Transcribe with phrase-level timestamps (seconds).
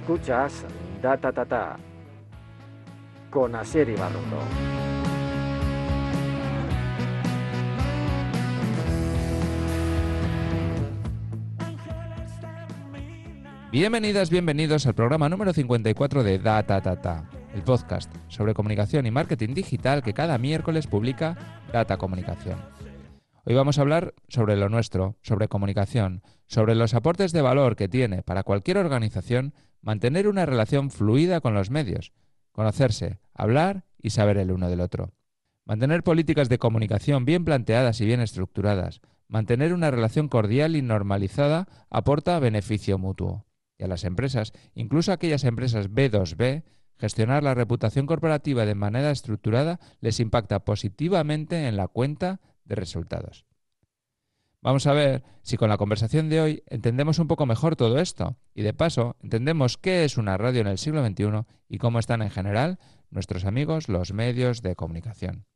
[0.00, 0.64] Escuchas
[1.02, 1.76] Data Tata
[3.30, 4.38] con Asier Ibarrondo.
[13.72, 19.52] Bienvenidas, bienvenidos al programa número 54 de Data Tata, el podcast sobre comunicación y marketing
[19.52, 21.36] digital que cada miércoles publica
[21.72, 22.60] Data Comunicación.
[23.44, 27.88] Hoy vamos a hablar sobre lo nuestro, sobre comunicación, sobre los aportes de valor que
[27.88, 32.12] tiene para cualquier organización mantener una relación fluida con los medios,
[32.52, 35.12] conocerse, hablar y saber el uno del otro.
[35.64, 41.68] Mantener políticas de comunicación bien planteadas y bien estructuradas, mantener una relación cordial y normalizada
[41.90, 43.46] aporta beneficio mutuo.
[43.76, 46.64] Y a las empresas, incluso a aquellas empresas B2B,
[46.98, 53.47] gestionar la reputación corporativa de manera estructurada les impacta positivamente en la cuenta de resultados.
[54.60, 58.36] Vamos a ver si con la conversación de hoy entendemos un poco mejor todo esto
[58.54, 62.22] y de paso entendemos qué es una radio en el siglo XXI y cómo están
[62.22, 62.78] en general
[63.10, 65.46] nuestros amigos los medios de comunicación.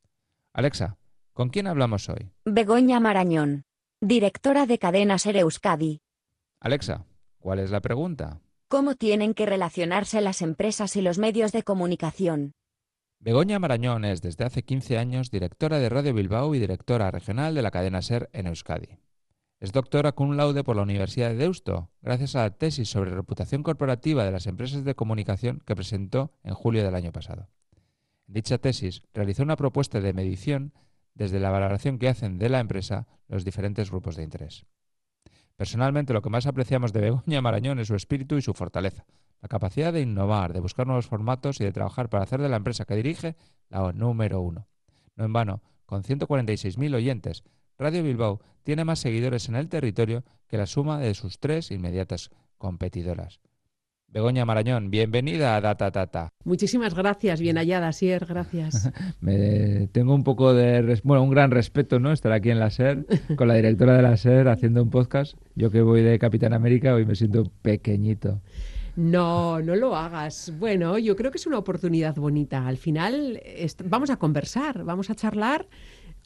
[0.53, 0.97] Alexa,
[1.33, 2.31] ¿con quién hablamos hoy?
[2.45, 3.63] Begoña Marañón,
[3.99, 5.99] directora de Cadena Ser Euskadi.
[6.61, 7.05] Alexa,
[7.39, 8.39] ¿cuál es la pregunta?
[8.69, 12.53] ¿Cómo tienen que relacionarse las empresas y los medios de comunicación?
[13.23, 17.61] Begoña Marañón es desde hace 15 años directora de Radio Bilbao y directora regional de
[17.61, 18.99] la cadena SER en Euskadi.
[19.61, 23.63] Es doctora cum laude por la Universidad de Deusto, gracias a la tesis sobre reputación
[23.63, 27.47] corporativa de las empresas de comunicación que presentó en julio del año pasado.
[28.27, 30.73] En dicha tesis realizó una propuesta de medición
[31.15, 34.65] desde la valoración que hacen de la empresa los diferentes grupos de interés.
[35.55, 39.05] Personalmente, lo que más apreciamos de Begoña Marañón es su espíritu y su fortaleza,
[39.43, 42.55] la capacidad de innovar, de buscar nuevos formatos y de trabajar para hacer de la
[42.55, 43.35] empresa que dirige
[43.69, 44.69] la número uno.
[45.17, 47.43] No en vano, con 146.000 oyentes,
[47.77, 52.29] Radio Bilbao tiene más seguidores en el territorio que la suma de sus tres inmediatas
[52.57, 53.41] competidoras.
[54.07, 56.29] Begoña Marañón, bienvenida a Data Tata.
[56.45, 58.91] Muchísimas gracias, bien hallada, Sier, gracias.
[59.19, 62.13] Me, tengo un poco de, bueno, un gran respeto, ¿no?
[62.13, 63.05] Estar aquí en la SER,
[63.35, 65.35] con la directora de la SER, haciendo un podcast.
[65.55, 68.41] Yo que voy de Capitán América, hoy me siento pequeñito.
[68.95, 70.53] No, no lo hagas.
[70.59, 72.67] Bueno, yo creo que es una oportunidad bonita.
[72.67, 73.41] Al final
[73.85, 75.67] vamos a conversar, vamos a charlar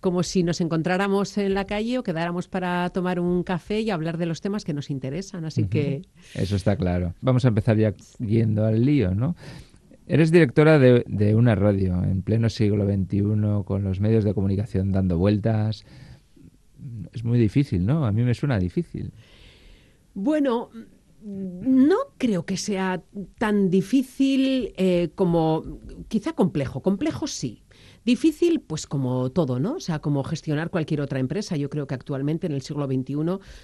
[0.01, 4.17] como si nos encontráramos en la calle o quedáramos para tomar un café y hablar
[4.17, 5.45] de los temas que nos interesan.
[5.45, 6.03] Así que...
[6.35, 7.15] Eso está claro.
[7.21, 9.35] Vamos a empezar ya yendo al lío, ¿no?
[10.05, 14.91] Eres directora de, de, una radio en pleno siglo XXI, con los medios de comunicación
[14.91, 15.83] dando vueltas.
[17.11, 18.05] Es muy difícil, ¿no?
[18.05, 19.11] A mí me suena difícil.
[20.13, 20.69] Bueno,
[21.23, 23.03] no creo que sea
[23.37, 25.63] tan difícil eh, como
[26.07, 26.81] quizá complejo.
[26.81, 27.63] Complejo sí.
[28.05, 29.73] Difícil, pues como todo, ¿no?
[29.73, 31.57] O sea, como gestionar cualquier otra empresa.
[31.57, 33.15] Yo creo que actualmente en el siglo XXI,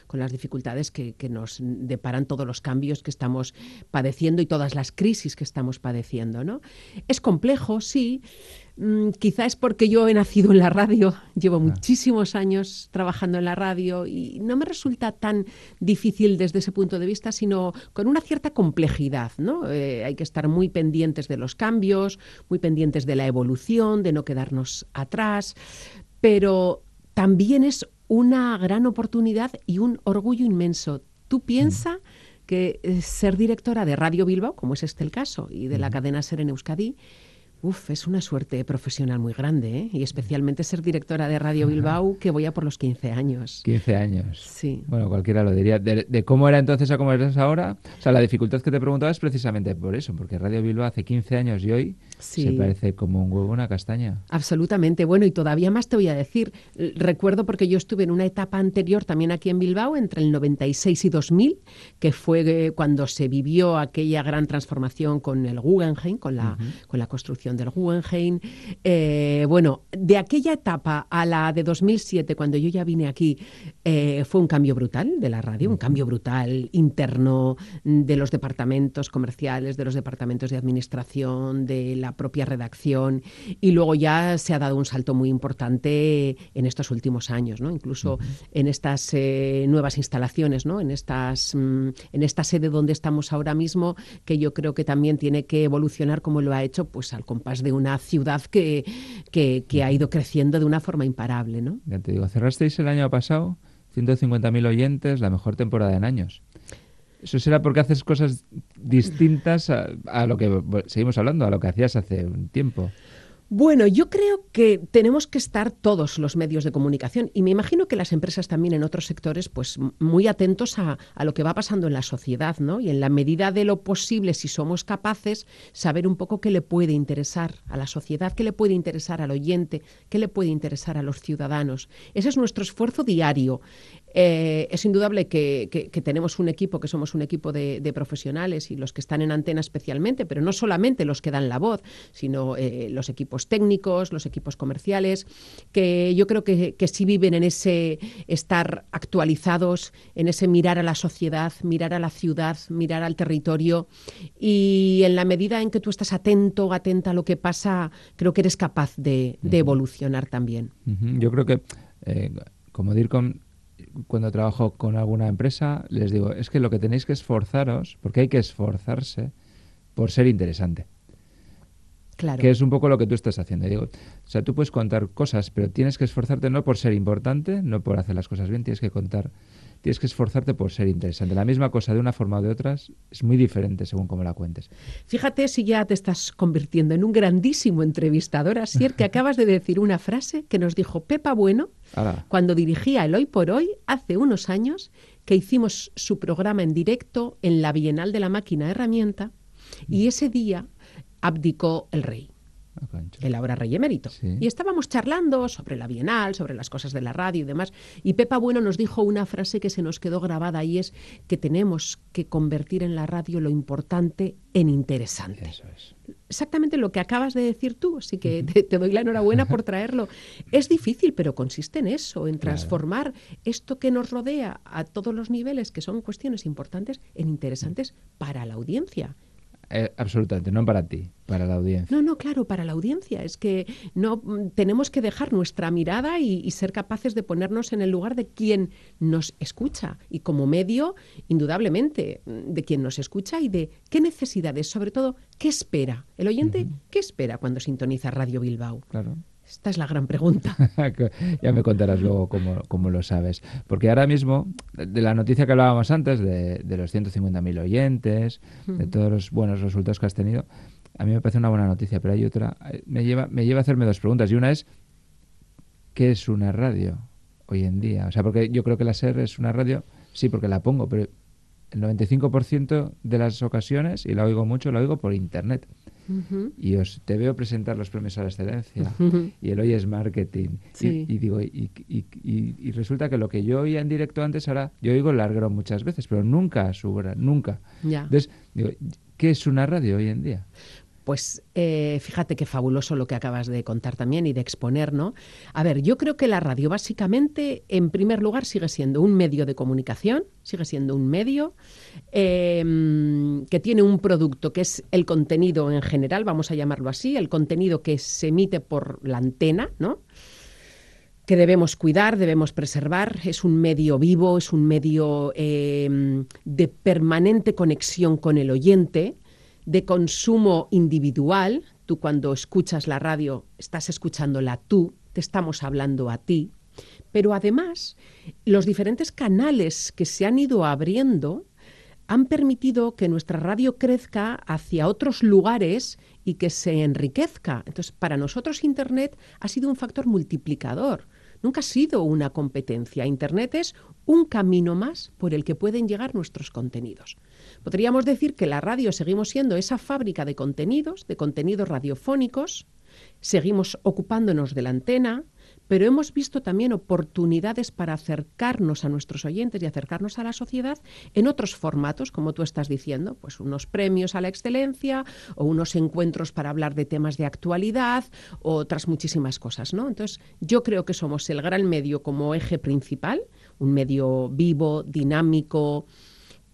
[0.05, 3.53] con las dificultades que, que, nos deparan todos los cambios que estamos
[3.89, 6.59] padeciendo y todas las crisis que estamos padeciendo, ¿no?
[7.07, 8.21] Es complejo, sí.
[8.75, 11.59] Mm, quizá es porque yo he nacido en la radio, llevo ah.
[11.59, 15.45] muchísimos años trabajando en la radio y no me resulta tan
[15.79, 19.31] difícil desde ese punto de vista, sino con una cierta complejidad.
[19.37, 19.69] ¿no?
[19.69, 22.19] Eh, hay que estar muy pendientes de los cambios,
[22.49, 25.55] muy pendientes de la evolución, de no quedarnos atrás,
[26.19, 26.83] pero
[27.13, 31.01] también es una gran oportunidad y un orgullo inmenso.
[31.27, 31.99] Tú piensas
[32.45, 35.89] que eh, ser directora de Radio Bilbao, como es este el caso, y de la
[35.89, 36.95] cadena Ser en Euskadi,
[37.63, 39.89] Uf, es una suerte profesional muy grande, ¿eh?
[39.93, 43.61] Y especialmente ser directora de Radio Bilbao, que voy a por los 15 años.
[43.63, 44.41] 15 años.
[44.41, 44.83] Sí.
[44.85, 45.79] Bueno, cualquiera lo diría.
[45.79, 49.09] De, cómo era entonces a cómo eres ahora, o sea, la dificultad que te preguntaba
[49.13, 53.23] es precisamente por eso, porque Radio Bilbao hace 15 años y hoy se parece como
[53.23, 54.21] un huevo una castaña.
[54.27, 55.05] Absolutamente.
[55.05, 56.51] Bueno, y todavía más te voy a decir.
[56.75, 61.05] Recuerdo porque yo estuve en una etapa anterior también aquí en Bilbao, entre el 96
[61.05, 61.59] y 2000,
[61.99, 66.57] que fue eh, cuando se vivió aquella gran transformación con el Guggenheim, con la,
[66.87, 68.39] con la construcción del Guggenheim.
[68.83, 73.37] Eh, bueno, de aquella etapa a la de 2007, cuando yo ya vine aquí,
[73.83, 79.09] eh, fue un cambio brutal de la radio, un cambio brutal interno de los departamentos
[79.09, 83.21] comerciales, de los departamentos de administración, de la propia redacción.
[83.61, 87.71] Y luego ya se ha dado un salto muy importante en estos últimos años, ¿no?
[87.71, 88.19] Incluso
[88.51, 90.79] en estas eh, nuevas instalaciones, ¿no?
[90.79, 93.95] En, estas, mm, en esta sede donde estamos ahora mismo,
[94.25, 97.71] que yo creo que también tiene que evolucionar como lo ha hecho, pues al de
[97.71, 98.83] una ciudad que,
[99.31, 101.61] que, ha ido creciendo de una forma imparable.
[101.61, 101.79] ¿no?
[101.85, 103.57] Ya te digo, cerrasteis el año pasado
[103.95, 106.41] 150.000 oyentes, la mejor temporada en años.
[107.21, 108.45] Eso será porque haces cosas
[108.75, 112.91] distintas a, a, lo que seguimos hablando, a lo que hacías hace un tiempo.
[113.49, 117.87] Bueno, yo creo que tenemos que estar todos los medios de comunicación y me imagino
[117.87, 121.55] que las empresas también en otros sectores, pues muy atentos a, a, lo que va
[121.55, 122.79] pasando en la sociedad, ¿no?
[122.79, 126.61] Y en la medida de lo posible, si somos capaces, saber un poco qué le
[126.61, 130.99] puede interesar a la sociedad, qué le puede interesar al oyente, qué le puede interesar
[130.99, 131.89] a los ciudadanos.
[132.13, 133.59] Ese es nuestro esfuerzo diario.
[134.13, 138.75] Eh, es indudable que, que, tenemos un equipo, que somos un equipo de, profesionales y
[138.75, 142.55] los que están en antena especialmente, pero no solamente los que dan la voz, sino
[142.55, 145.25] eh, los equipos técnicos, los equipos comerciales,
[145.71, 150.83] que yo creo que, que sí viven en ese estar actualizados, en ese mirar a
[150.83, 153.87] la sociedad, mirar a la ciudad, mirar al territorio
[154.39, 158.33] y en la medida en que tú estás atento, atenta a lo que pasa, creo
[158.33, 160.71] que eres capaz de, de evolucionar también.
[160.85, 161.19] Uh -huh.
[161.19, 161.61] Yo creo que,
[162.05, 162.31] eh,
[162.71, 163.35] como DIRCOM,
[164.07, 168.21] cuando trabajo con alguna empresa, les digo, es que lo que tenéis que esforzaros, porque
[168.21, 169.31] hay que esforzarse
[169.93, 170.87] por ser interesante.
[172.23, 172.41] Claro.
[172.41, 173.67] Que es un poco lo que tú estás haciendo.
[173.67, 177.61] Digo, o sea, tú puedes contar cosas, pero tienes que esforzarte no por ser importante,
[177.61, 179.29] no por hacer las cosas bien, tienes que contar,
[179.81, 181.35] tienes que esforzarte por ser interesante.
[181.35, 184.33] La misma cosa de una forma o de otras es muy diferente según cómo la
[184.33, 184.69] cuentes.
[185.05, 189.81] Fíjate si ya te estás convirtiendo en un grandísimo entrevistador, Asier, que acabas de decir
[189.81, 194.15] una frase que nos dijo Pepa Bueno Ahora, cuando dirigía el Hoy por Hoy hace
[194.15, 194.91] unos años
[195.25, 199.31] que hicimos su programa en directo en la Bienal de la Máquina Herramienta
[199.87, 200.67] y ese día
[201.23, 202.29] abdicó el rey,
[203.21, 204.09] el ahora rey emérito.
[204.09, 204.37] Sí.
[204.41, 207.71] Y estábamos charlando sobre la Bienal, sobre las cosas de la radio y demás.
[208.01, 210.93] Y Pepa Bueno nos dijo una frase que se nos quedó grabada y es
[211.27, 215.45] que tenemos que convertir en la radio lo importante en interesante.
[215.45, 215.95] Eso es.
[216.27, 219.61] Exactamente lo que acabas de decir tú, así que te, te doy la enhorabuena por
[219.69, 220.09] traerlo.
[220.51, 222.57] Es difícil, pero consiste en eso, en Claro.
[222.57, 223.13] transformar
[223.45, 228.45] esto que nos rodea a todos los niveles, que son cuestiones importantes, en interesantes para
[228.45, 229.15] la audiencia.
[229.75, 231.97] Eh, absolutamente, no para ti, para la audiencia.
[231.97, 233.23] No, no, claro, para la audiencia.
[233.23, 233.65] Es que
[233.95, 237.89] no mm, tenemos que dejar nuestra mirada y, y ser capaces de ponernos en el
[237.89, 239.97] lugar de quien nos escucha.
[240.11, 240.93] Y como medio,
[241.27, 246.05] indudablemente, mm, de quien nos escucha y de qué necesidades, sobre todo, qué espera.
[246.17, 248.81] El oyente, ¿qué espera cuando sintoniza Radio Bilbao?
[248.89, 249.17] Claro.
[249.53, 250.55] Esta es la gran pregunta.
[251.41, 253.43] ya me contarás luego cómo, cómo lo sabes.
[253.67, 258.87] Porque ahora mismo, de la noticia que hablábamos antes, de, de los 150.000 oyentes, de
[258.87, 260.45] todos los buenos resultados que has tenido,
[260.97, 262.57] a mí me parece una buena noticia, pero hay otra.
[262.71, 264.31] eh, Me lleva, me lleva a hacerme dos preguntas.
[264.31, 264.65] Y una es,
[265.93, 266.97] ¿qué es una radio
[267.45, 268.07] hoy en día?
[268.07, 270.89] O sea, porque yo creo que la SER es una radio, sí, porque la pongo,
[270.89, 271.07] pero
[271.73, 275.67] el 95% de las ocasiones, y la oigo mucho, la oigo por Internet.
[276.57, 278.93] Y os te veo presentar los premios a la excelencia
[279.41, 280.49] y el hoy es marketing.
[280.49, 281.05] Y- Sí.
[281.07, 284.47] Y, digo, y, y- y- y resulta que lo que yo oía en directo antes,
[284.49, 287.61] ahora yo oigo el larguero muchas veces, pero nunca a su hora, nunca.
[287.83, 288.03] Ya.
[288.03, 288.69] Entonces, digo,
[289.15, 290.45] ¿qué es una radio hoy en día?
[291.03, 295.13] Pues eh, fíjate qué fabuloso lo que acabas de contar también y de exponer, ¿no?
[295.53, 299.45] A ver, yo creo que la radio básicamente, en primer lugar, sigue siendo un medio
[299.45, 301.55] de comunicación, sigue siendo un medio
[302.11, 302.63] eh,
[303.49, 307.29] que tiene un producto que es el contenido en general, vamos a llamarlo así, el
[307.29, 309.99] contenido que se emite por la antena, ¿no?
[311.25, 313.19] que debemos cuidar, debemos preservar.
[313.23, 319.15] Es un medio vivo, es un medio eh, de permanente conexión con el oyente,
[319.65, 321.63] de consumo individual.
[321.85, 326.51] Tú cuando escuchas la radio estás escuchándola tú, te estamos hablando a ti.
[327.11, 327.97] Pero además,
[328.45, 331.45] los diferentes canales que se han ido abriendo
[332.07, 337.63] han permitido que nuestra radio crezca hacia otros lugares y que se enriquezca.
[337.65, 341.07] Entonces, para nosotros Internet ha sido un factor multiplicador.
[341.43, 343.05] Nunca ha sido una competencia.
[343.05, 347.17] Internet es un camino más por el que pueden llegar nuestros contenidos.
[347.63, 352.65] Podríamos decir que la radio seguimos siendo esa fábrica de contenidos, de contenidos radiofónicos,
[353.19, 355.25] seguimos ocupándonos de la antena,
[355.67, 360.77] pero hemos visto también oportunidades para acercarnos a nuestros oyentes y acercarnos a la sociedad
[361.13, 365.05] en otros formatos, como tú estás diciendo, pues unos premios a la excelencia
[365.35, 368.05] o unos encuentros para hablar de temas de actualidad
[368.41, 369.87] o otras muchísimas cosas, ¿no?
[369.87, 373.21] Entonces, yo creo que somos el gran medio como eje principal,
[373.59, 375.85] un medio vivo, dinámico,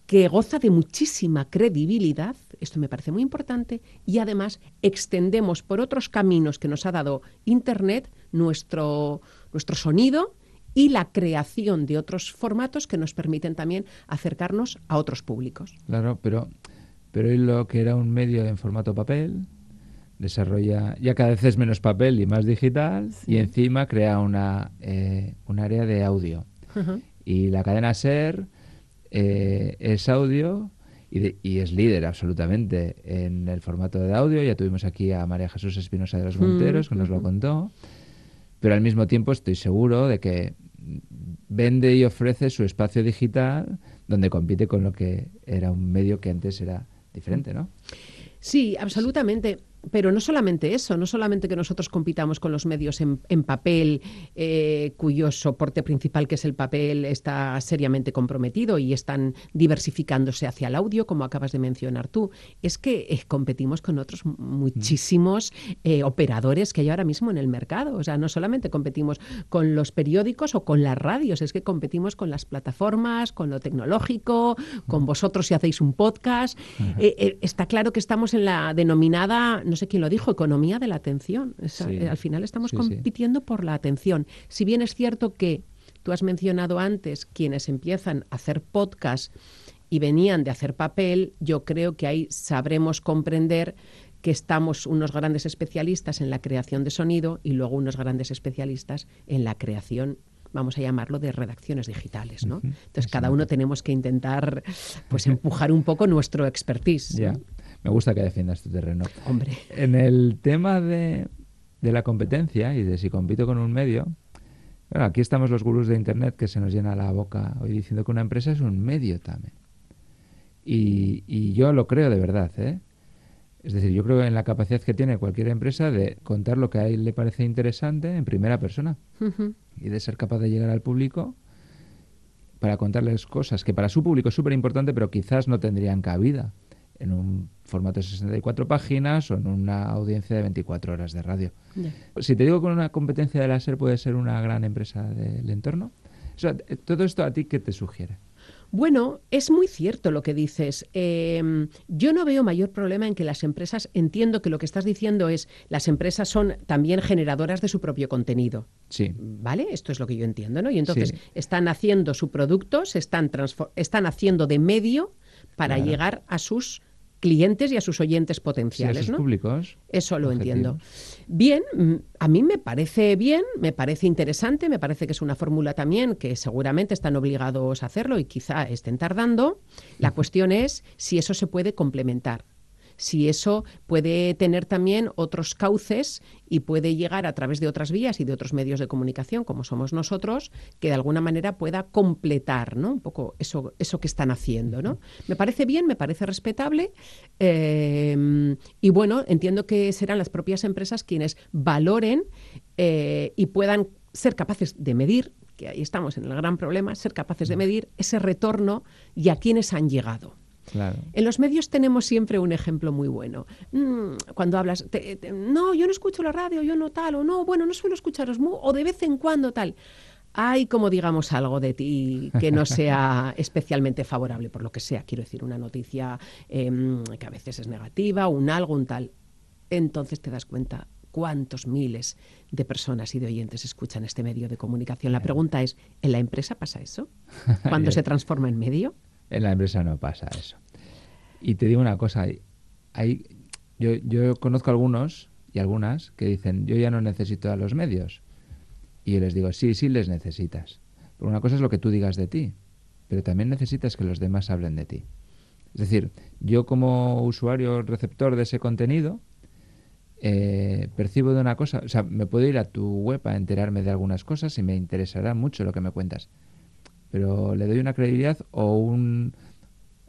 [0.06, 6.08] que goza de muchísima credibilidad, esto me parece muy importante, y además extendemos por otros
[6.08, 9.20] caminos que nos ha dado Internet nuestro,
[9.52, 10.34] nuestro sonido
[10.74, 15.74] y la creación de otros formatos que nos permiten también acercarnos a otros públicos.
[15.86, 16.48] Claro, pero,
[17.10, 19.46] pero lo que era un medio en formato papel,
[20.18, 25.34] desarrolla, ya cada vez es menos papel y más digital, y encima crea una, eh,
[25.46, 26.44] un área de audio.
[27.24, 28.46] Y la cadena SER
[29.10, 30.70] eh, es audio
[31.10, 34.42] y, es líder absolutamente en el formato de audio.
[34.42, 37.72] Ya tuvimos aquí a María Jesús Espinosa de los mm, Monteros, que nos lo contó.
[38.60, 40.54] Pero al mismo tiempo estoy seguro de que
[41.48, 46.30] vende y ofrece su espacio digital donde compite con lo que era un medio que
[46.30, 47.68] antes era diferente, ¿no?
[48.38, 49.58] Sí, absolutamente.
[49.90, 54.02] Pero no solamente eso, no solamente que nosotros compitamos con los medios en, papel,
[54.34, 60.68] eh, cuyo soporte principal, que es el papel, está seriamente comprometido y están diversificándose hacia
[60.68, 62.30] el audio, como acabas de mencionar tú,
[62.62, 65.52] es que eh, competimos con otros muchísimos
[65.84, 67.96] eh, operadores que hay ahora mismo en el mercado.
[67.96, 72.16] O sea, no solamente competimos con los periódicos o con las radios, es que competimos
[72.16, 74.56] con las plataformas, con lo tecnológico,
[74.86, 76.58] con vosotros si hacéis un podcast.
[76.98, 80.96] está claro que estamos en la denominada no sé quién lo dijo, economía de la
[80.96, 81.54] atención.
[81.88, 84.26] Eh, al final estamos compitiendo por la atención.
[84.48, 85.62] Si bien es cierto que
[86.02, 89.34] tú has mencionado antes quienes empiezan a hacer podcast
[89.88, 93.74] y venían de hacer papel, yo creo que ahí sabremos comprender
[94.22, 99.08] que estamos unos grandes especialistas en la creación de sonido y luego unos grandes especialistas
[99.26, 100.18] en la creación
[100.52, 102.60] vamos a llamarlo de redacciones digitales, ¿no?
[102.62, 104.62] Entonces cada uno tenemos que intentar
[105.08, 107.20] pues empujar un poco nuestro expertise.
[107.82, 109.04] Me gusta que defiendas tu terreno.
[109.26, 109.52] Hombre.
[109.70, 111.28] En el tema de,
[111.80, 114.06] la competencia y de si compito con un medio,
[114.90, 118.04] bueno, aquí estamos los gurús de Internet que se nos llena la boca hoy diciendo
[118.04, 119.54] que una empresa es un medio también.
[120.64, 122.80] Y, yo lo creo de verdad, ¿eh?
[123.62, 126.78] Es decir, yo creo en la capacidad que tiene cualquier empresa de contar lo que
[126.78, 128.96] a él le parece interesante en primera persona
[129.76, 131.34] y de ser capaz de llegar al público
[132.58, 136.54] para contarles cosas que para su público es súper importante, pero quizás no tendrían cabida
[137.00, 137.39] en un
[137.70, 141.52] formato de 64 páginas o en una audiencia de 24 horas de radio.
[142.18, 145.92] Si te digo que una competencia de láser puede ser una gran empresa del entorno,
[146.84, 148.18] todo esto a ti, ¿qué te sugiere?
[148.72, 150.86] Bueno, es muy cierto lo que dices.
[150.92, 154.84] Em, yo no veo mayor problema en que las empresas, entiendo que lo que estás
[154.84, 158.68] diciendo es, las empresas son también generadoras de su propio contenido.
[158.88, 159.12] Sí.
[159.18, 159.66] ¿Vale?
[159.72, 160.70] Esto es lo que yo entiendo, ¿no?
[160.70, 163.30] Y entonces están haciendo su producto, se están,
[163.74, 165.14] están haciendo de medio
[165.56, 166.80] para llegar a sus
[167.20, 169.08] clientes y a sus oyentes potenciales.
[169.10, 169.18] ¿no?
[169.18, 169.76] públicos.
[169.88, 170.78] Eso lo entiendo.
[171.28, 175.36] Bien, mm, a mí me parece bien, me parece interesante, me parece que es una
[175.36, 179.60] fórmula también que seguramente están obligados a hacerlo y quizá estén tardando.
[179.98, 182.44] La cuestión es si eso se puede complementar
[183.00, 188.20] si eso puede tener también otros cauces y puede llegar a través de otras vías
[188.20, 192.76] y de otros medios de comunicación, como somos nosotros, que de alguna manera pueda completar
[192.76, 192.92] ¿no?
[192.92, 194.82] un poco eso, eso que están haciendo.
[194.82, 194.98] ¿no?
[195.28, 196.92] Me parece bien, me parece respetable
[197.38, 202.24] eh, y bueno, entiendo que serán las propias empresas quienes valoren
[202.76, 207.14] eh, y puedan ser capaces de medir que ahí estamos en el gran problema, ser
[207.14, 208.82] capaces de medir ese retorno
[209.14, 210.39] y a quienes han llegado.
[211.12, 213.46] En los medios tenemos siempre un ejemplo muy bueno.
[213.72, 214.84] Mm, cuando hablas,
[215.32, 218.38] no, yo no escucho la radio, yo no tal, o no, bueno, no suelo escucharos,
[218.40, 219.74] o de vez en cuando tal.
[220.32, 225.02] Hay como digamos algo de ti que no sea especialmente favorable por lo que sea.
[225.02, 229.10] Quiero decir, una noticia em, que a veces es negativa, un algo, un tal.
[229.70, 232.16] Entonces te das cuenta cuántos miles
[232.50, 235.12] de personas y de oyentes escuchan este medio de comunicación.
[235.12, 237.08] La pregunta es, ¿en la empresa pasa eso?
[237.68, 238.94] ¿Cuando se transforma en medio?
[239.30, 240.56] En la empresa no pasa eso.
[241.40, 242.26] Y te digo una cosa,
[242.92, 243.24] hay,
[243.78, 248.22] yo, yo conozco algunos y algunas que dicen, yo ya no necesito a los medios.
[249.04, 250.80] Y yo les digo, sí, sí les necesitas.
[251.16, 252.54] Pero una cosa es lo que tú digas de ti,
[253.08, 255.04] pero también necesitas que los demás hablen de ti.
[255.74, 256.10] Es decir,
[256.40, 259.20] yo como usuario receptor de ese contenido,
[260.20, 263.82] eh, percibo de una cosa, o sea, me puedo ir a tu web a enterarme
[263.82, 266.28] de algunas cosas y me interesará mucho lo que me cuentas
[267.10, 269.34] pero le doy una credibilidad o un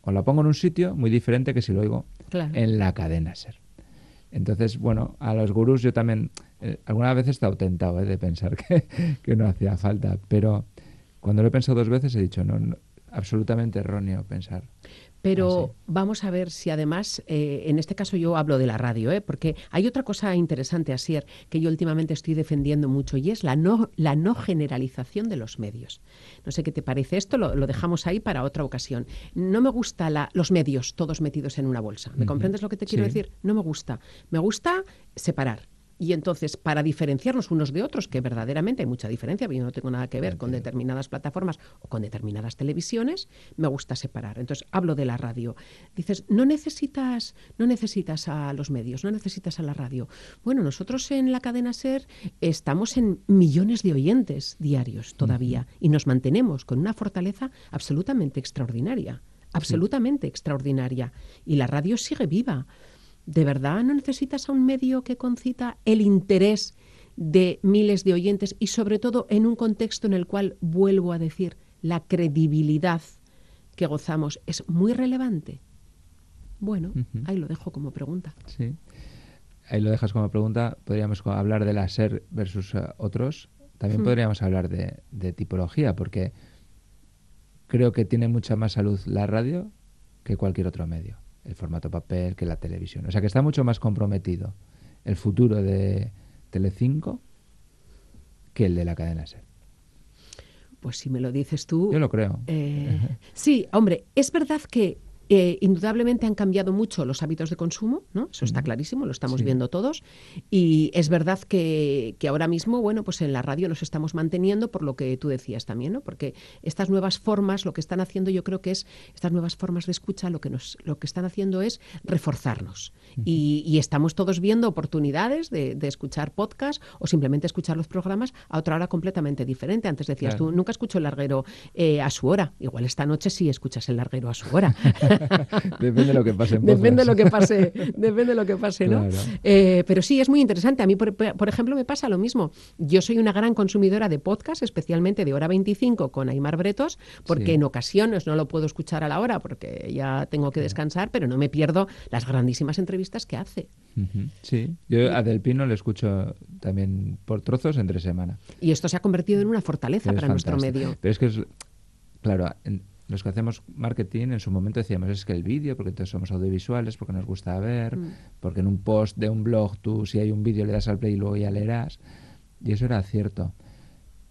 [0.04, 3.36] o la pongo en un sitio muy diferente que si lo oigo en la cadena
[3.36, 3.60] ser.
[4.32, 6.32] Entonces, bueno, a los gurús yo también
[6.62, 8.88] eh, algunas veces he estado tentado eh, de pensar que,
[9.22, 10.66] que, no hacía falta, pero
[11.20, 12.78] cuando lo he pensado dos veces he dicho, no
[13.12, 14.64] absolutamente erróneo pensar.
[15.22, 18.78] Pero ah, vamos a ver si además, eh, en este caso yo hablo de la
[18.78, 19.22] radio, ¿eh?
[19.22, 23.56] porque hay otra cosa interesante, Asier, que yo últimamente estoy defendiendo mucho y es la
[23.56, 26.02] no, la no generalización de los medios.
[26.46, 29.06] No sé qué te parece esto, lo, dejamos ahí para otra ocasión.
[29.34, 32.12] No me gusta la, los medios todos metidos en una bolsa.
[32.16, 33.32] ¿Me comprendes lo que te quiero decir?
[33.44, 34.00] No me gusta.
[34.30, 34.84] Me gusta
[35.16, 35.71] separar.
[36.02, 39.92] Y entonces, para diferenciarnos unos de otros, que verdaderamente hay mucha diferencia, yo no tengo
[39.92, 44.40] nada que ver con determinadas plataformas o con determinadas televisiones, me gusta separar.
[44.40, 45.56] Entonces, hablo de la radio.
[45.96, 50.08] Dices, no necesitas, no necesitas a los medios, no necesitas a la radio.
[50.44, 52.08] Bueno, nosotros en la cadena SER
[52.40, 59.22] estamos en millones de oyentes diarios todavía y nos mantenemos con una fortaleza absolutamente extraordinaria
[59.54, 61.12] absolutamente extraordinaria.
[61.46, 62.68] Y la radio sigue viva.
[63.26, 66.76] ¿De verdad no necesitas a un medio que concita el interés
[67.16, 71.20] de miles de oyentes y sobre todo en un contexto en el cual, vuelvo a
[71.20, 73.02] decir, la credibilidad
[73.76, 75.62] que gozamos es muy relevante?
[76.60, 76.94] Bueno,
[77.26, 78.36] ahí lo dejo como pregunta.
[78.46, 78.76] Sí.
[79.70, 80.78] Ahí lo dejas como pregunta.
[80.84, 83.50] Podríamos hablar de la SER versus eh, otros.
[83.78, 86.34] También podríamos hablar de, de tipología, porque
[87.66, 89.72] creo que tiene mucha más salud la radio
[90.24, 91.21] que cualquier otro medio.
[91.44, 93.06] El formato papel, que la televisión.
[93.06, 94.54] O sea que está mucho más comprometido
[95.06, 96.12] el futuro de
[96.50, 97.22] Telecinco
[98.54, 99.44] que el de la cadena SER.
[100.80, 101.92] Pues si me lo dices tú.
[101.92, 102.40] Yo lo creo.
[102.48, 103.00] Eh,
[103.34, 105.00] sí, hombre, es verdad que
[105.34, 108.28] eh, indudablemente han cambiado mucho los hábitos de consumo, ¿no?
[108.34, 110.04] Eso está clarísimo, lo estamos viendo todos.
[110.50, 114.84] Y es verdad que, ahora mismo, bueno, pues en la radio nos estamos manteniendo por
[114.84, 116.02] lo que tú decías también, ¿no?
[116.02, 116.34] Porque
[116.64, 118.86] estas nuevas formas, lo que están haciendo, yo creo que es,
[119.16, 122.92] estas nuevas formas de escucha, lo que nos, lo que están haciendo es reforzarnos.
[123.24, 128.76] y, estamos todos viendo oportunidades de, escuchar podcast o simplemente escuchar los programas a otra
[128.76, 129.88] hora completamente diferente.
[129.88, 132.54] Antes decías, tú nunca escucho el larguero eh, a su hora.
[132.60, 134.76] Igual esta noche sí escuchas el larguero a su hora.
[135.80, 136.60] depende de lo que pase.
[136.60, 139.08] depende de lo que pase, depende de lo que pase, ¿no?
[139.44, 140.84] Eh, pero sí, es muy interesante.
[140.84, 142.52] A mí, por, ejemplo, me pasa lo mismo.
[142.78, 147.54] Yo soy una gran consumidora de podcast, especialmente de Hora 25 con Aymar Bretos, porque
[147.54, 151.28] en ocasiones no lo puedo escuchar a la hora porque ya tengo que descansar, pero
[151.28, 153.68] no me pierdo las grandísimas entrevistas que hace.
[154.42, 158.38] Sí, yo a Del Pino le escucho también por trozos entre semana.
[158.60, 160.96] Y esto se ha convertido en una fortaleza para nuestro medio.
[161.00, 161.42] Pero es que es,
[162.22, 162.54] claro,
[163.12, 166.32] los que hacemos marketing en su momento decíamos es que el vídeo, porque entonces somos
[166.32, 168.12] audiovisuales, porque nos gusta ver, mm.
[168.40, 170.98] porque en un post de un blog tú si hay un vídeo le das al
[170.98, 172.00] play y luego ya leerás.
[172.64, 173.54] Y eso era cierto.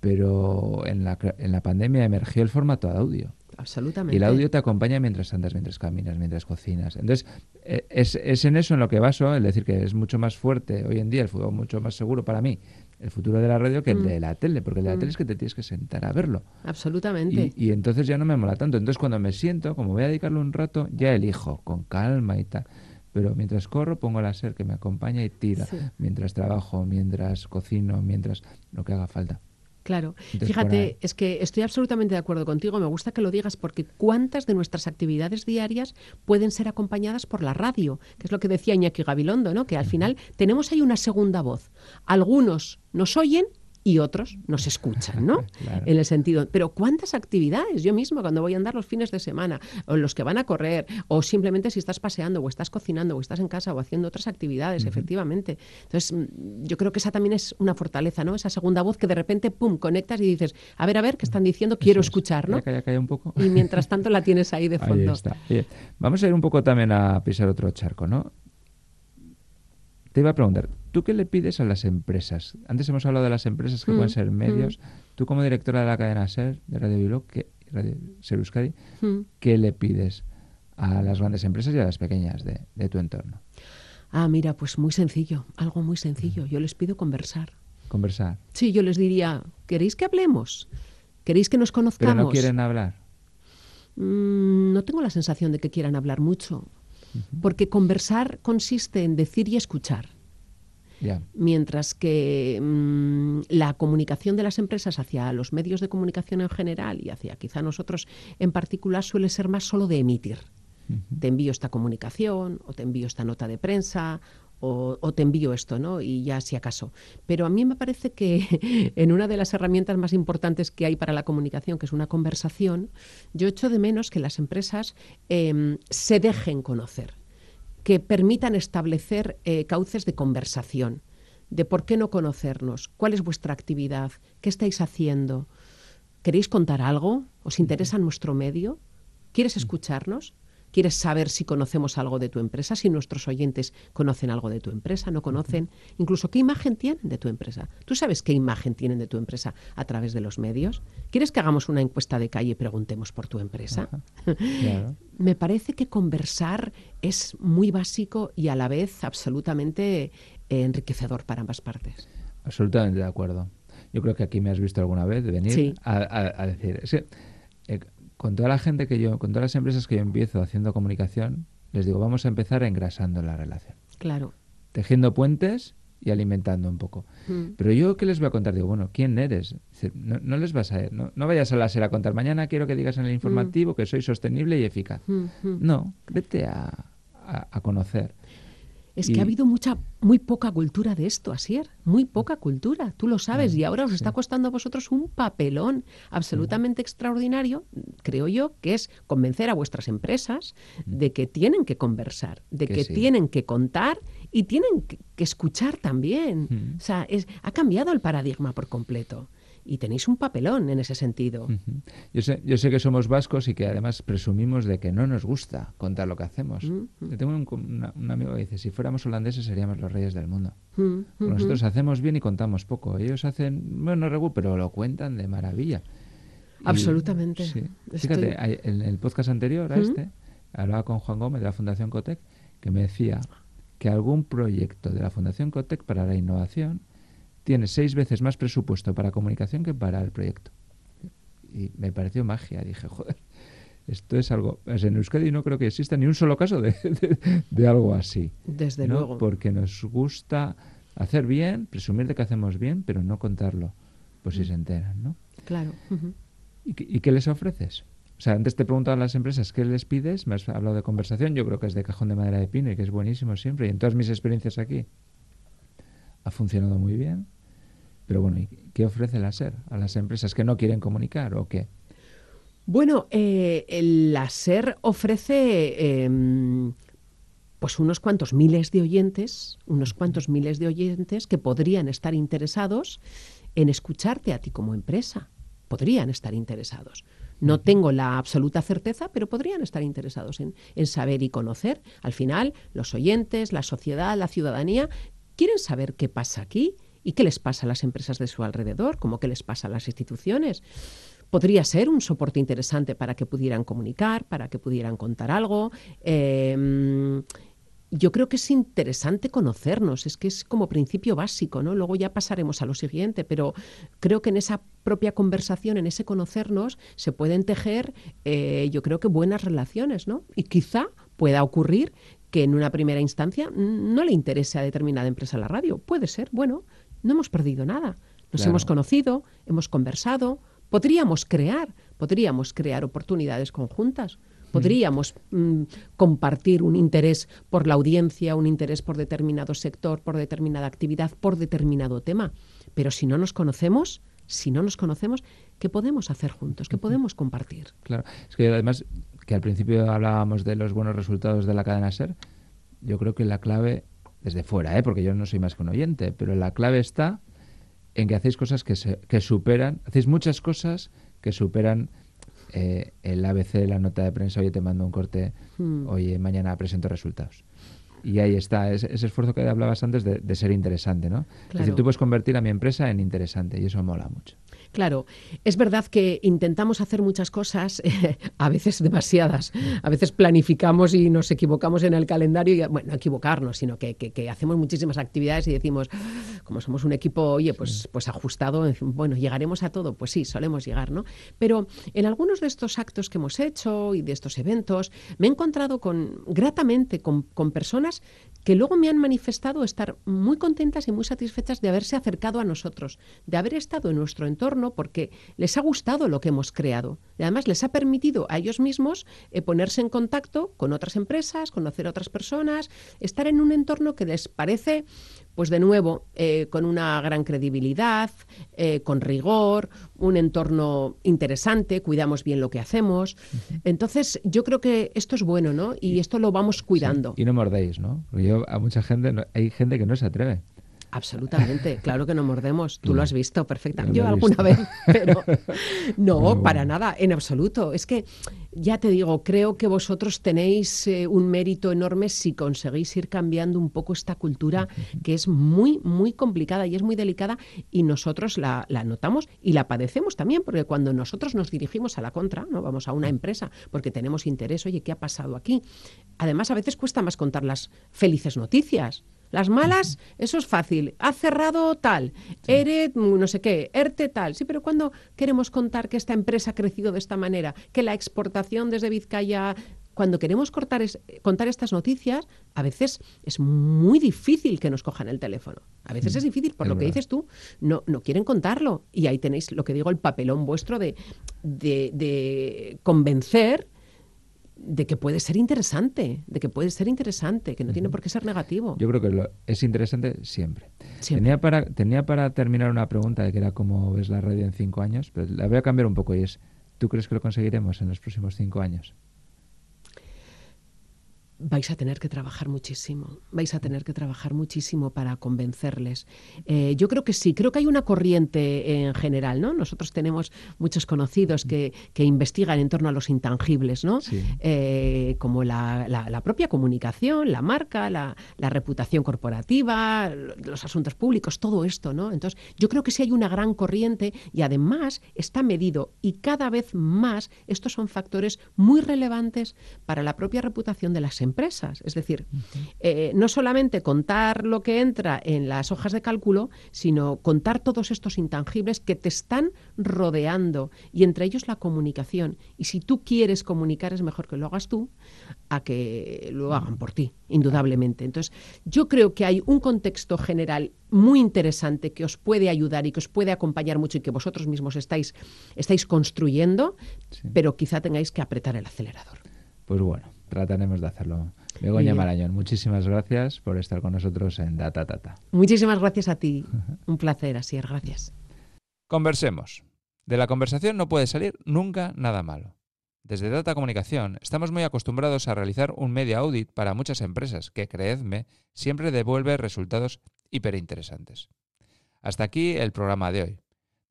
[0.00, 3.34] Pero en la, en la pandemia emergió el formato de audio.
[3.58, 4.14] Absolutamente.
[4.14, 6.96] Y el audio te acompaña mientras andas, mientras caminas, mientras cocinas.
[6.96, 7.26] Entonces,
[7.62, 10.38] e, es, es en eso en lo que baso, el decir que es mucho más
[10.38, 12.60] fuerte hoy en día, el fútbol mucho más seguro para mí
[13.00, 14.06] el futuro de la radio que el mm.
[14.06, 15.10] de la tele, porque el de la tele mm.
[15.10, 16.42] es que te tienes que sentar a verlo.
[16.64, 17.52] Absolutamente.
[17.56, 18.76] Y, entonces ya no me mola tanto.
[18.76, 22.44] Entonces cuando me siento, como voy a dedicarle un rato, ya elijo, con calma y
[22.44, 22.64] tal.
[23.12, 25.66] Pero mientras corro pongo la ser que me acompaña y tira.
[25.98, 29.40] Mientras trabajo, mientras cocino, mientras lo que haga falta.
[29.82, 33.84] Claro, fíjate, es que estoy absolutamente de acuerdo contigo, me gusta que lo digas porque
[33.84, 35.94] cuántas de nuestras actividades diarias
[36.26, 39.66] pueden ser acompañadas por la radio, que es lo que decía Iñaki Gabilondo, ¿no?
[39.66, 41.70] que al final tenemos ahí una segunda voz.
[42.04, 43.46] Algunos nos oyen
[43.82, 45.44] y otros nos escuchan, ¿no?
[45.86, 47.82] En el sentido, pero ¿cuántas actividades?
[47.82, 50.44] Yo mismo cuando voy a andar los fines de semana, o los que van a
[50.44, 54.08] correr, o simplemente si estás paseando, o estás cocinando, o estás en casa, o haciendo
[54.08, 55.58] otras actividades, efectivamente.
[55.82, 58.34] Entonces, mm, yo creo que esa también es una fortaleza, ¿no?
[58.34, 61.24] Esa segunda voz que de repente, pum, conectas y dices, a ver, a ver, ¿qué
[61.24, 61.78] están diciendo?
[61.78, 62.58] Quiero escuchar, ¿no?
[62.58, 63.32] Ya calla, un poco.
[63.36, 64.94] Y mientras tanto la tienes ahí de fondo.
[64.94, 65.36] Ahí está.
[65.98, 68.32] vamos a ir un poco también a pisar otro charco, ¿no?
[70.12, 72.56] Te iba a preguntar, ¿tú qué le pides a las empresas?
[72.66, 74.78] Antes hemos hablado de las empresas que pueden mm, ser medios.
[74.78, 74.82] Mm.
[75.14, 79.20] Tú como directora de la cadena SER, de Radio Bilbao, que, Radio Ser Euskadi, mm.
[79.38, 80.24] ¿qué le pides
[80.76, 83.40] a las grandes empresas y a las pequeñas de, de, tu entorno?
[84.10, 86.46] Ah, mira, pues muy sencillo, algo muy sencillo.
[86.46, 87.52] Yo les pido conversar.
[87.88, 88.38] Conversar.
[88.52, 90.68] Sí, yo les diría, ¿queréis que hablemos?
[91.24, 92.14] ¿Queréis que nos conozcamos?
[92.14, 92.94] Pero no quieren hablar.
[93.96, 96.68] no tengo la sensación de que quieran hablar mucho
[97.40, 100.08] porque conversar consiste en decir y escuchar.
[101.34, 107.00] Mientras que mm, la comunicación de las empresas hacia los medios de comunicación en general
[107.02, 108.06] y hacia quizá nosotros
[108.38, 110.38] en particular suele ser más solo de emitir.
[111.20, 114.20] Te envío esta comunicación o te envío esta nota de prensa
[114.60, 116.00] o, te envío esto, ¿no?
[116.00, 116.92] Y ya si acaso.
[117.26, 120.96] Pero a mí me parece que en una de las herramientas más importantes que hay
[120.96, 122.90] para la comunicación, que es una conversación,
[123.32, 124.94] yo echo de menos que las empresas
[125.28, 127.14] em, se dejen conocer,
[127.82, 131.02] que permitan establecer eh, cauces de conversación,
[131.50, 135.48] de por qué no conocernos, cuál es vuestra actividad, qué estáis haciendo.
[136.22, 137.24] ¿Queréis contar algo?
[137.42, 138.78] ¿Os interesa nuestro medio?
[139.32, 140.34] ¿Quieres escucharnos?
[140.72, 142.76] ¿Quieres saber si conocemos algo de tu empresa?
[142.76, 147.18] Si nuestros oyentes conocen algo de tu empresa, no conocen, incluso qué imagen tienen de
[147.18, 147.68] tu empresa.
[147.84, 150.82] ¿Tú sabes qué imagen tienen de tu empresa a través de los medios?
[151.10, 153.88] ¿Quieres que hagamos una encuesta de calle y preguntemos por tu empresa?
[155.18, 160.12] Me parece que conversar es muy básico y a la vez absolutamente
[160.48, 162.08] enriquecedor para ambas partes.
[162.44, 163.48] Absolutamente de acuerdo.
[163.92, 167.06] Yo creo que aquí me has visto alguna vez venir a, decir,
[168.20, 171.46] con toda la gente que yo, con todas las empresas que yo empiezo haciendo comunicación,
[171.72, 173.76] les digo, vamos a empezar engrasando la relación.
[173.96, 174.34] Claro.
[174.72, 177.06] Tejiendo puentes y alimentando un poco.
[177.28, 177.52] Mm.
[177.56, 178.54] Pero yo, ¿qué les voy a contar?
[178.54, 179.54] Digo, bueno, ¿quién eres?
[179.70, 180.82] Dice, No, no les vas a...
[180.90, 182.12] No, no vayas a la SER a contar.
[182.12, 185.00] Mañana quiero que digas en el informativo que soy sostenible y eficaz.
[185.06, 185.58] Mm, mm.
[185.60, 186.84] No, vete a,
[187.26, 188.14] a- a conocer.
[188.96, 193.06] Es que ha habido mucha, muy poca cultura de esto, Asier, muy poca cultura, tú
[193.08, 197.64] lo sabes, y ahora os está costando a vosotros un papelón absolutamente extraordinario,
[198.02, 200.54] creo yo, que es convencer a vuestras empresas
[200.86, 202.94] de que tienen que conversar, de Que que, sí.
[202.94, 203.98] tienen que contar
[204.32, 206.48] y tienen que, que escuchar también.
[206.50, 206.76] Mm.
[206.76, 209.28] O sea, es- ha cambiado el paradigma por completo.
[209.72, 211.46] Y tenéis un papelón en ese sentido.
[212.12, 215.24] Yo sé, yo sé que somos vascos y que además presumimos de que no nos
[215.24, 216.64] gusta contar lo que hacemos.
[216.64, 220.26] Yo tengo un, una- un amigo que dice, si fuéramos holandeses seríamos los reyes del
[220.26, 220.54] mundo.
[221.20, 222.98] Nosotros hacemos bien y contamos poco.
[222.98, 225.82] Ellos hacen, bueno, regu, pero lo cuentan de maravilla.
[226.60, 227.44] Y- Absolutamente.
[227.44, 227.62] sí.
[228.08, 230.10] Fíjate, en el podcast anterior a este,
[230.52, 232.18] hablaba con Juan Gómez de la Fundación Cotec,
[232.58, 233.20] que me decía
[233.78, 236.80] que algún proyecto de la Fundación Cotec para la innovación
[237.50, 240.52] tiene seis veces más presupuesto para comunicación que para el proyecto.
[241.52, 242.62] Y me pareció magia.
[242.62, 243.16] Dije, joder,
[243.88, 244.60] esto es algo...
[244.64, 247.18] pues en Euskadi no creo que exista ni un solo caso de, de-
[247.50, 248.30] de algo así.
[248.46, 248.94] Desde ¿no?
[248.94, 249.18] luego.
[249.18, 250.54] Porque nos gusta
[250.94, 253.74] hacer bien, presumir de que hacemos bien, pero no contarlo,
[254.22, 254.38] pues Mm.
[254.38, 255.16] si se enteran, ¿no?
[255.44, 255.72] Claro.
[255.90, 256.14] ujú.
[256.64, 257.82] ¿Y, qué- y qué les ofreces?
[258.16, 260.84] O sea, antes te preguntaba a las empresas qué les pides, me has hablado de
[260.84, 263.34] conversación, yo creo que es de cajón de madera de pino y que es buenísimo
[263.36, 264.86] siempre, y en todas mis experiencias aquí
[266.22, 267.26] ha funcionado muy bien.
[268.10, 271.46] Pero bueno, ¿y qué ofrece la SER a las empresas que no quieren comunicar o
[271.46, 271.68] qué?
[272.66, 276.72] Bueno, eh, el láser ofrece em,
[277.60, 283.00] pues unos cuantos miles de oyentes, unos cuantos miles de oyentes que podrían estar interesados
[283.54, 285.30] en escucharte a ti como empresa.
[285.68, 287.04] Podrían estar interesados.
[287.38, 291.80] No tengo la absoluta certeza, pero podrían estar interesados en, en saber y conocer.
[292.02, 294.88] Al final, los oyentes, la sociedad, la ciudadanía,
[295.36, 298.98] quieren saber qué pasa aquí y qué les pasa a las empresas de su alrededor,
[298.98, 300.62] como qué les pasa a las instituciones
[301.30, 305.70] podría ser un soporte interesante para que pudieran comunicar, para que pudieran contar algo.
[306.00, 307.22] Eh,
[307.90, 311.74] yo creo que es interesante conocernos, es que es como principio básico, ¿no?
[311.74, 313.52] Luego ya pasaremos a lo siguiente, pero
[313.98, 317.92] creo que en esa propia conversación, en ese conocernos, se pueden tejer,
[318.24, 320.24] eh, yo creo que buenas relaciones, ¿no?
[320.36, 321.92] Y quizá pueda ocurrir
[322.30, 325.78] que en una primera instancia no le interese a determinada empresa la radio.
[325.78, 326.64] Puede ser, bueno,
[327.02, 327.96] no hemos perdido nada.
[328.32, 328.50] Nos Claro.
[328.50, 334.18] hemos conocido, hemos conversado, podríamos crear, podríamos crear oportunidades conjuntas,
[334.52, 335.62] podríamos mm,
[335.96, 341.36] compartir un interés por la audiencia, un interés por determinado sector, por determinada actividad, por
[341.36, 342.32] determinado tema.
[342.74, 345.24] Pero si no nos conocemos, si no nos conocemos,
[345.58, 346.68] ¿qué podemos hacer juntos?
[346.68, 347.68] ¿Qué podemos compartir?
[347.82, 348.84] Claro, es que además
[349.26, 352.14] que al principio hablábamos de los buenos resultados de la cadena SER,
[352.80, 353.84] yo creo que la clave,
[354.22, 354.82] desde fuera, ¿eh?
[354.82, 357.20] porque yo no soy más que un oyente, pero la clave está
[357.94, 361.90] en que hacéis cosas que, se, que superan, hacéis muchas cosas que superan
[362.52, 365.86] eh, el ABC, la nota de prensa, oye, te mando un corte, Hmm.
[365.88, 367.44] oye, mañana presento resultados.
[368.02, 371.18] Y ahí está, ese, ese esfuerzo que hablabas antes de, de ser interesante, ¿no?
[371.20, 371.74] Es decir, Claro.
[371.74, 374.36] tú puedes convertir a mi empresa en interesante y eso mola mucho.
[374.72, 375.04] Claro,
[375.44, 377.82] es verdad que intentamos hacer muchas cosas,
[378.38, 379.52] a veces demasiadas.
[379.82, 382.54] A veces planificamos y nos equivocamos en el calendario.
[382.54, 385.88] Y, bueno, no equivocarnos, sino que, que- que hacemos muchísimas actividades y decimos,
[386.44, 389.94] como somos un equipo, oye, pues, pues ajustado, bueno, llegaremos a todo.
[389.94, 391.04] Pues sí, solemos llegar, ¿no?
[391.38, 395.30] Pero en algunos de estos actos que hemos hecho y de estos eventos, me he
[395.30, 398.02] encontrado con, gratamente con, con personas
[398.44, 402.44] que luego me han manifestado estar muy contentas y muy satisfechas de haberse acercado a
[402.44, 406.98] nosotros, de haber estado en nuestro entorno porque les ha gustado lo que hemos creado.
[407.18, 411.50] Y además les ha permitido a ellos mismos eh, ponerse en contacto con otras empresas,
[411.50, 412.68] conocer a otras personas,
[413.00, 414.84] estar en un entorno que les parece,
[415.34, 418.10] pues de nuevo, eh, con una gran credibilidad,
[418.56, 423.16] eh, con rigor, un entorno interesante, cuidamos bien lo que hacemos.
[423.64, 425.74] Entonces, yo creo que esto es bueno, ¿no?
[425.80, 427.14] Y esto lo vamos cuidando.
[427.16, 428.04] Y no mordéis, ¿no?
[428.10, 430.42] Porque yo a mucha gente, no- hay gente que no se atreve.
[430.92, 432.80] Absolutamente, claro que no mordemos.
[432.80, 433.98] Tú lo has visto perfectamente.
[433.98, 435.22] Yo alguna vez, pero
[435.96, 437.72] no, Bueno, para nada, en absoluto.
[437.72, 438.04] Es que
[438.52, 443.58] ya te digo, creo que vosotros tenéis eh, un mérito enorme si conseguís ir cambiando
[443.58, 444.68] un poco esta cultura
[445.02, 447.38] que es muy, muy complicada y es muy delicada
[447.70, 452.02] y nosotros la, la notamos y la padecemos también, porque cuando nosotros nos dirigimos a
[452.02, 455.62] la contra, no vamos a una empresa porque tenemos interés, oye, ¿qué ha pasado aquí?
[456.18, 459.04] Además, a veces cuesta más contar las felices noticias.
[459.30, 460.94] Las malas, eso es fácil.
[460.98, 462.12] Ha cerrado tal,
[462.46, 464.34] ERE, no sé qué, ERTE tal.
[464.34, 467.94] Sí, pero cuando queremos contar que esta empresa ha crecido de esta manera, que la
[467.94, 469.54] exportación desde Vizcaya
[469.94, 475.08] cuando queremos cortar es- contar estas noticias, a veces es muy difícil que nos cojan
[475.08, 475.60] el teléfono.
[475.84, 477.26] A veces Mm, es difícil, por es lo que dices tú,
[477.60, 478.84] no, no quieren contarlo.
[478.92, 480.94] Y ahí tenéis lo que digo, el papelón vuestro de,
[481.42, 483.68] de, de convencer
[484.62, 488.08] de que puede ser interesante, de que puede ser interesante, que no tiene por qué
[488.10, 488.76] ser negativo.
[488.78, 490.70] Yo creo que lo- es interesante siempre.
[491.00, 491.22] Siempre.
[491.24, 494.52] Tenía, para, tenía para terminar una pregunta de que era cómo ves la radio en
[494.52, 496.40] cinco años, pero la voy a cambiar un poco y es,
[496.78, 498.94] ¿tú crees que lo conseguiremos en los próximos cinco años?
[501.42, 506.06] Vais a tener que trabajar muchísimo, vais a tener que trabajar muchísimo para convencerles.
[506.44, 509.54] Eh, yo creo que sí, creo que hay una corriente en general, ¿no?
[509.54, 514.00] Nosotros tenemos muchos conocidos que, que investigan en torno a los intangibles, ¿no?
[514.02, 514.22] Sí.
[514.40, 520.64] Eh, como la, la- la propia comunicación, la marca, la, la reputación corporativa, lo- los
[520.64, 522.12] asuntos públicos, todo esto, ¿no?
[522.12, 526.50] Entonces, yo creo que sí hay una gran corriente y además está medido y cada
[526.50, 531.29] vez más estos son factores muy relevantes para la propia reputación de las empresas.
[531.84, 532.26] Es decir,
[532.80, 537.90] eh, no solamente contar lo que entra en las hojas de cálculo, sino contar todos
[537.90, 542.36] estos intangibles que te están rodeando y entre ellos la comunicación.
[542.56, 544.88] Y si tú quieres comunicar, es mejor que lo hagas tú
[545.48, 548.04] a que lo hagan por ti, indudablemente.
[548.04, 548.32] Entonces,
[548.64, 552.98] yo creo que hay un contexto general muy interesante que os puede ayudar y que
[552.98, 555.14] os puede acompañar mucho y que vosotros mismos estáis,
[555.56, 556.76] estáis construyendo,
[557.10, 557.28] Sí.
[557.32, 559.18] pero quizá tengáis que apretar el acelerador.
[559.66, 561.32] Pues bueno, trataremos de hacerlo.
[561.60, 561.94] Begoña.
[561.94, 565.16] Marañón, muchísimas gracias por estar con nosotros en Data Tata.
[565.32, 566.46] Muchísimas gracias a ti.
[566.86, 567.66] Un placer, Asier.
[567.66, 568.14] Gracias.
[568.86, 569.62] Conversemos.
[570.06, 572.56] De la conversación no puede salir nunca nada malo.
[573.02, 577.68] Desde Data Comunicación estamos muy acostumbrados a realizar un media audit para muchas empresas que,
[577.68, 581.28] creedme, siempre devuelve resultados hiperinteresantes.
[582.02, 583.40] Hasta aquí el programa de hoy.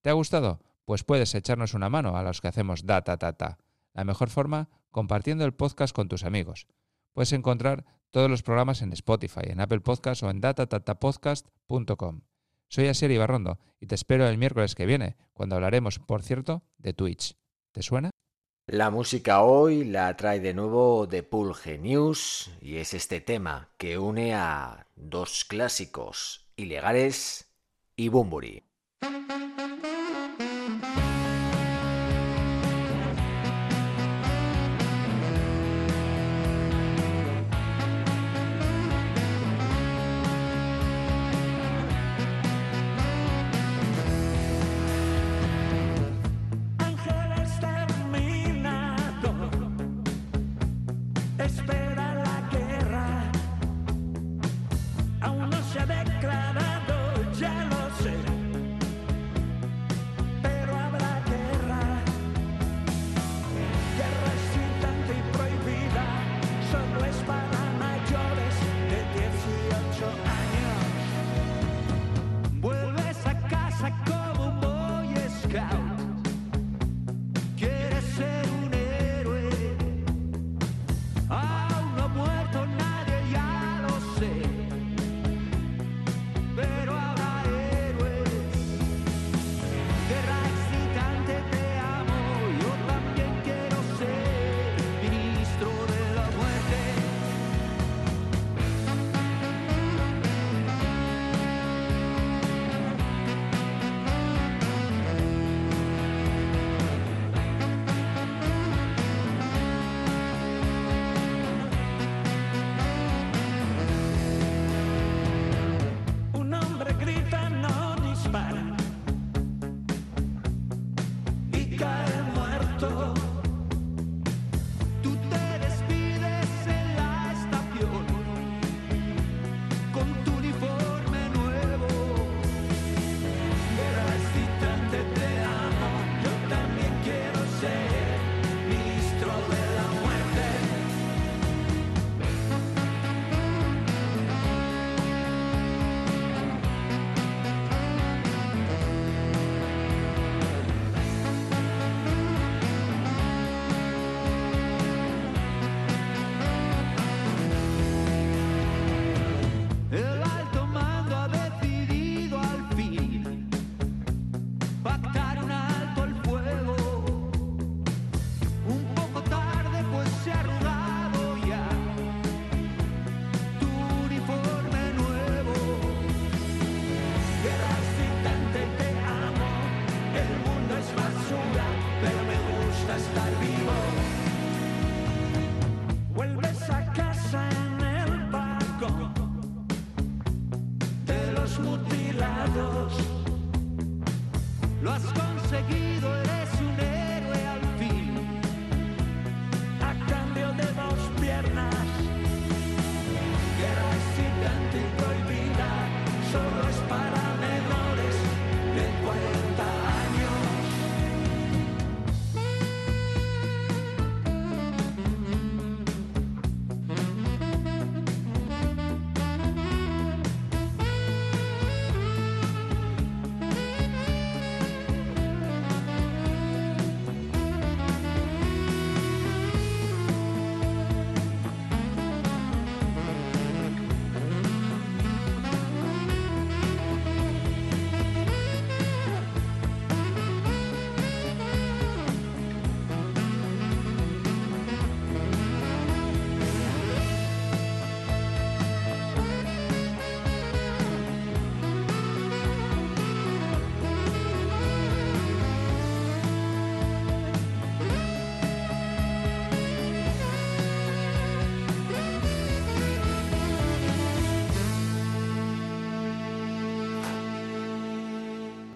[0.02, 0.62] ¿Te ha gustado?
[0.86, 3.58] Pues puedes echarnos una mano a los que hacemos Data Tata.
[4.00, 6.68] La mejor forma, compartiendo el podcast con tus amigos.
[7.12, 12.22] Puedes encontrar todos los programas en Spotify, en Apple Podcasts o en datatatapodcast.com.
[12.70, 16.94] Soy Asier Ibarrondo y te espero el miércoles que viene, cuando hablaremos, por cierto, de
[16.94, 17.36] Twitch.
[17.74, 18.12] ¿Te suena?
[18.68, 23.98] La música hoy la trae de nuevo The Pool Genius y es este tema que
[23.98, 27.54] une a dos clásicos, Ilegales
[27.98, 28.64] y Bumburi.